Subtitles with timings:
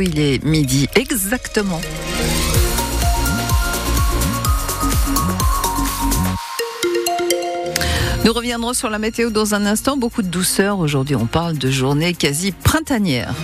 [0.00, 1.80] Il est midi exactement.
[8.24, 9.96] Nous reviendrons sur la météo dans un instant.
[9.96, 10.78] Beaucoup de douceur.
[10.78, 13.34] Aujourd'hui, on parle de journée quasi printanière.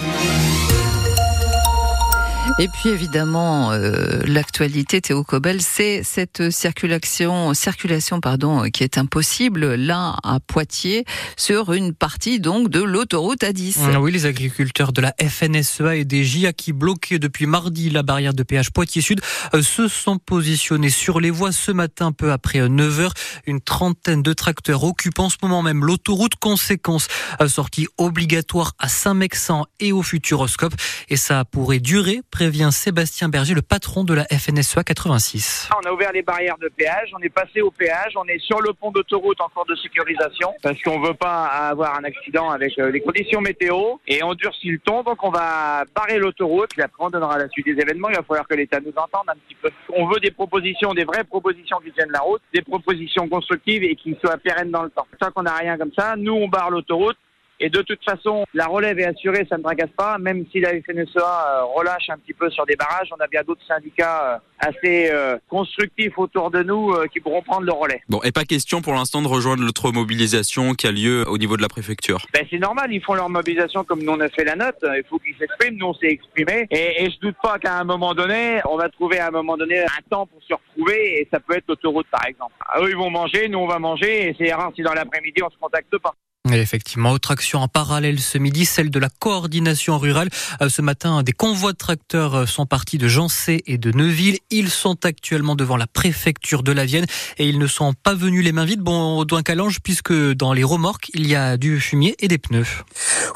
[2.58, 9.74] Et puis évidemment, euh, l'actualité, Théo Cobel, c'est cette circulation, circulation pardon, qui est impossible
[9.74, 11.04] là à Poitiers
[11.36, 13.76] sur une partie donc de l'autoroute A10.
[13.92, 18.02] Ah oui, les agriculteurs de la FNSEA et des JA qui bloquaient depuis mardi la
[18.02, 19.20] barrière de péage Poitiers Sud
[19.54, 23.00] euh, se sont positionnés sur les voies ce matin peu après 9h.
[23.00, 23.08] Euh,
[23.46, 26.34] une trentaine de tracteurs occupent en ce moment même l'autoroute.
[26.40, 27.08] Conséquence,
[27.46, 30.74] sortie obligatoire à Saint-Mexan et au Futuroscope.
[31.08, 35.68] Et ça pourrait durer vient Sébastien Berger, le patron de la FNSEA 86.
[35.82, 38.60] On a ouvert les barrières de péage, on est passé au péage, on est sur
[38.60, 42.78] le pont d'autoroute en cours de sécurisation parce qu'on veut pas avoir un accident avec
[42.78, 46.82] euh, les conditions météo et on durcit le ton, donc on va barrer l'autoroute et
[46.82, 48.08] après on donnera la suite des événements.
[48.10, 49.70] Il va falloir que l'État nous entende un petit peu.
[49.96, 53.96] On veut des propositions, des vraies propositions qui tiennent la route, des propositions constructives et
[53.96, 55.06] qui soient pérennes dans le temps.
[55.18, 57.16] Tant qu'on n'a rien comme ça, nous on barre l'autoroute
[57.60, 60.18] et de toute façon, la relève est assurée, ça ne tracasse pas.
[60.18, 63.42] Même si la FNSEA euh, relâche un petit peu sur des barrages, on a bien
[63.42, 68.00] d'autres syndicats euh, assez euh, constructifs autour de nous qui pourront prendre le relais.
[68.08, 71.56] Bon, et pas question pour l'instant de rejoindre l'autre mobilisation qui a lieu au niveau
[71.56, 72.22] de la préfecture.
[72.32, 74.78] Ben, c'est normal, ils font leur mobilisation comme nous on a fait la note.
[74.82, 76.66] Il faut qu'ils s'expriment, nous on s'est exprimé.
[76.70, 79.56] Et, et je doute pas qu'à un moment donné, on va trouver à un moment
[79.56, 82.52] donné un temps pour se retrouver et ça peut être l'autoroute par exemple.
[82.60, 85.42] Ah, eux ils vont manger, nous on va manger et c'est rare si dans l'après-midi
[85.42, 86.14] on se contacte pas.
[86.52, 90.28] Effectivement, autre action en parallèle ce midi, celle de la coordination rurale.
[90.62, 94.38] Euh, ce matin, des convois de tracteurs euh, sont partis de Jancé et de Neuville.
[94.50, 98.44] Ils sont actuellement devant la préfecture de la Vienne et ils ne sont pas venus
[98.44, 102.16] les mains vides, bon, au calange, puisque dans les remorques, il y a du fumier
[102.18, 102.84] et des pneus.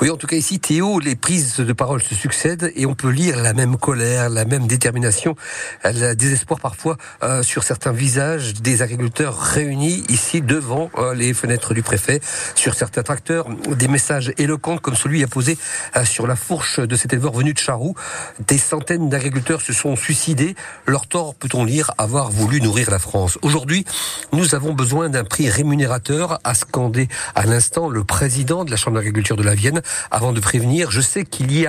[0.00, 3.10] Oui, en tout cas ici, Théo, les prises de parole se succèdent et on peut
[3.10, 5.36] lire la même colère, la même détermination,
[5.84, 11.82] le désespoir parfois euh, sur certains visages des agriculteurs réunis ici devant les fenêtres du
[11.82, 12.20] préfet,
[12.54, 15.58] sur certains des messages éloquents comme celui apposé
[15.96, 17.94] euh, sur la fourche de cet éleveur venu de Charroux.
[18.46, 20.54] Des centaines d'agriculteurs se sont suicidés.
[20.86, 23.38] Leur tort, peut-on lire, avoir voulu nourrir la France.
[23.42, 23.84] Aujourd'hui,
[24.32, 28.96] nous avons besoin d'un prix rémunérateur, a scandé à l'instant le président de la Chambre
[28.96, 30.90] d'agriculture de la Vienne, avant de prévenir.
[30.90, 31.66] Je sais qu'il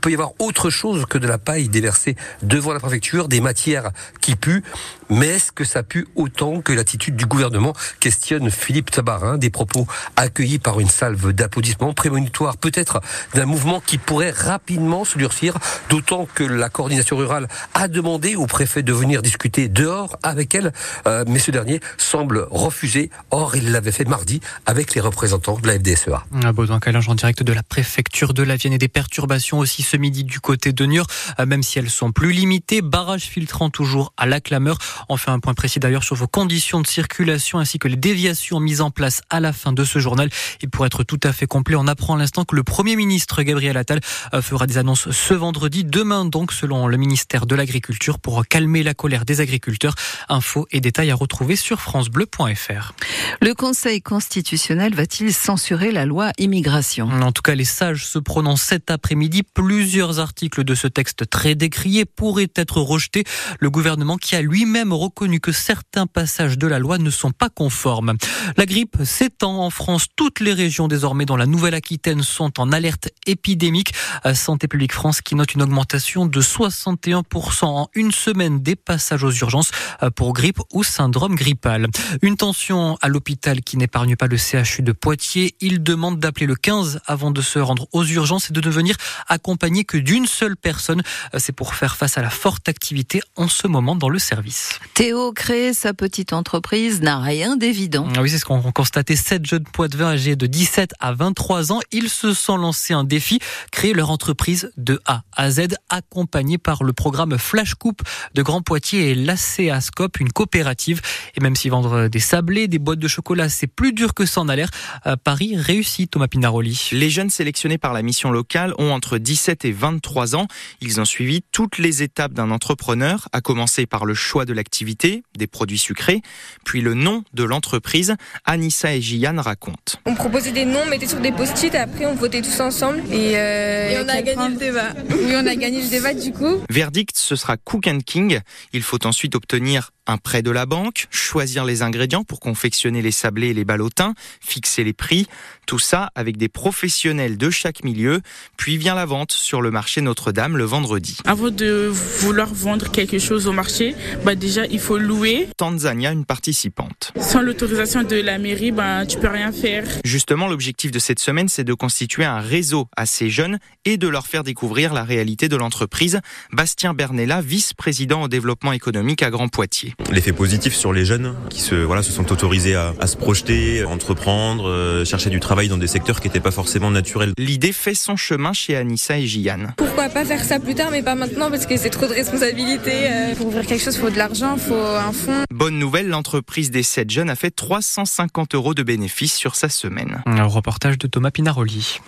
[0.00, 3.90] peut y avoir autre chose que de la paille déversée devant la préfecture, des matières
[4.20, 4.62] qui puent.
[5.10, 9.86] Mais est-ce que ça pue autant que l'attitude du gouvernement Questionne Philippe Tabarin, des propos
[10.16, 13.00] accueillis par une salve d'applaudissements prémonitoires peut-être
[13.34, 15.58] d'un mouvement qui pourrait rapidement se durcir,
[15.90, 20.72] d'autant que la coordination rurale a demandé au préfet de venir discuter dehors avec elle,
[21.06, 23.10] euh, mais ce dernier semble refuser.
[23.30, 26.24] Or, il l'avait fait mardi avec les représentants de la FDSEA.
[26.42, 29.82] Un besoin calinge en direct de la préfecture de la Vienne et des perturbations aussi
[29.82, 31.06] ce midi du côté de Niort,
[31.38, 32.82] euh, même si elles sont plus limitées.
[32.82, 34.78] Barrage filtrant toujours à la clameur.
[35.08, 38.60] On fait un point précis d'ailleurs sur vos conditions de circulation ainsi que les déviations
[38.60, 40.30] mises en place à la fin de ce journal.
[40.60, 43.42] Et pour être tout à fait complet, on apprend à l'instant que le Premier ministre
[43.42, 44.00] Gabriel Attal
[44.32, 48.82] euh, fera des annonces ce vendredi, demain donc, selon le ministère de l'Agriculture, pour calmer
[48.82, 49.94] la colère des agriculteurs.
[50.28, 52.92] Infos et détails à retrouver sur francebleu.fr.
[53.40, 57.08] Le Conseil constitutionnel va-t-il censurer la loi immigration?
[57.08, 59.42] En tout cas, les sages se prononcent cet après-midi.
[59.42, 63.24] Plusieurs articles de ce texte très décrié pourraient être rejetés.
[63.60, 67.48] Le gouvernement qui a lui-même reconnu que certains passages de la loi ne sont pas
[67.48, 68.14] conformes.
[68.56, 70.06] La grippe s'étend en France.
[70.16, 73.94] Toutes les régions désormais dans la Nouvelle-Aquitaine sont en alerte épidémique.
[74.34, 79.32] Santé publique France qui note une augmentation de 61% en une semaine des passages aux
[79.32, 79.70] urgences
[80.16, 81.86] pour grippe ou syndrome grippal.
[82.22, 85.54] Une tension à l'hôpital qui n'épargne pas le CHU de Poitiers.
[85.60, 88.96] Il demande d'appeler le 15 avant de se rendre aux urgences et de devenir
[89.28, 91.02] accompagné que d'une seule personne.
[91.38, 94.73] C'est pour faire face à la forte activité en ce moment dans le service.
[94.94, 98.08] Théo, créer sa petite entreprise n'a rien d'évident.
[98.16, 101.80] Ah oui, c'est ce qu'ont constaté sept jeunes poitevins âgés de 17 à 23 ans.
[101.92, 103.38] Ils se sont lancés un défi,
[103.72, 108.02] créer leur entreprise de A à Z, accompagnée par le programme Flash Coupe
[108.34, 111.00] de Grand Poitiers et l'ACASCOP, une coopérative.
[111.36, 114.40] Et même si vendre des sablés, des boîtes de chocolat, c'est plus dur que ça
[114.40, 114.70] en a l'air,
[115.06, 116.90] euh, Paris réussit, Thomas Pinaroli.
[116.92, 120.46] Les jeunes sélectionnés par la mission locale ont entre 17 et 23 ans.
[120.80, 125.22] Ils ont suivi toutes les étapes d'un entrepreneur, à commencer par le choix de l'activité,
[125.36, 126.22] des produits sucrés,
[126.64, 128.14] puis le nom de l'entreprise.
[128.46, 129.98] Anissa et Gianne racontent.
[130.06, 133.00] On proposait des noms, mettait sur des post-it, après on votait tous ensemble.
[133.12, 134.94] Et, euh, on a gagné le débat.
[135.10, 136.62] Oui, on a gagné le débat du coup.
[136.70, 138.40] Verdict, ce sera Cook and King.
[138.72, 143.10] Il faut ensuite obtenir un prêt de la banque, choisir les ingrédients pour confectionner les
[143.10, 145.26] sablés et les ballotins, fixer les prix,
[145.66, 148.20] tout ça avec des professionnels de chaque milieu,
[148.58, 151.16] puis vient la vente sur le marché Notre-Dame le vendredi.
[151.24, 153.94] Avant de vouloir vendre quelque chose au marché,
[154.24, 155.48] bah déjà il faut louer.
[155.56, 157.12] Tanzania, une participante.
[157.20, 159.84] Sans l'autorisation de la mairie, bah tu peux rien faire.
[160.04, 164.08] Justement, l'objectif de cette semaine, c'est de constituer un réseau à ces jeunes et de
[164.08, 166.20] leur faire découvrir la réalité de l'entreprise.
[166.52, 169.94] Bastien Bernella, vice-président au développement économique à Grand Poitiers.
[170.10, 173.84] L'effet positif sur les jeunes qui se, voilà, se sont autorisés à, à se projeter,
[173.84, 177.32] entreprendre, euh, chercher du travail dans des secteurs qui n'étaient pas forcément naturels.
[177.38, 179.74] L'idée fait son chemin chez Anissa et Gianne.
[179.76, 183.06] Pourquoi pas faire ça plus tard, mais pas maintenant, parce que c'est trop de responsabilités.
[183.10, 183.34] euh.
[183.34, 185.44] Pour ouvrir quelque chose, il faut de l'argent, il faut un fonds.
[185.50, 190.22] Bonne nouvelle, l'entreprise des 7 jeunes a fait 350 euros de bénéfices sur sa semaine.
[190.26, 192.00] Un reportage de Thomas Pinaroli.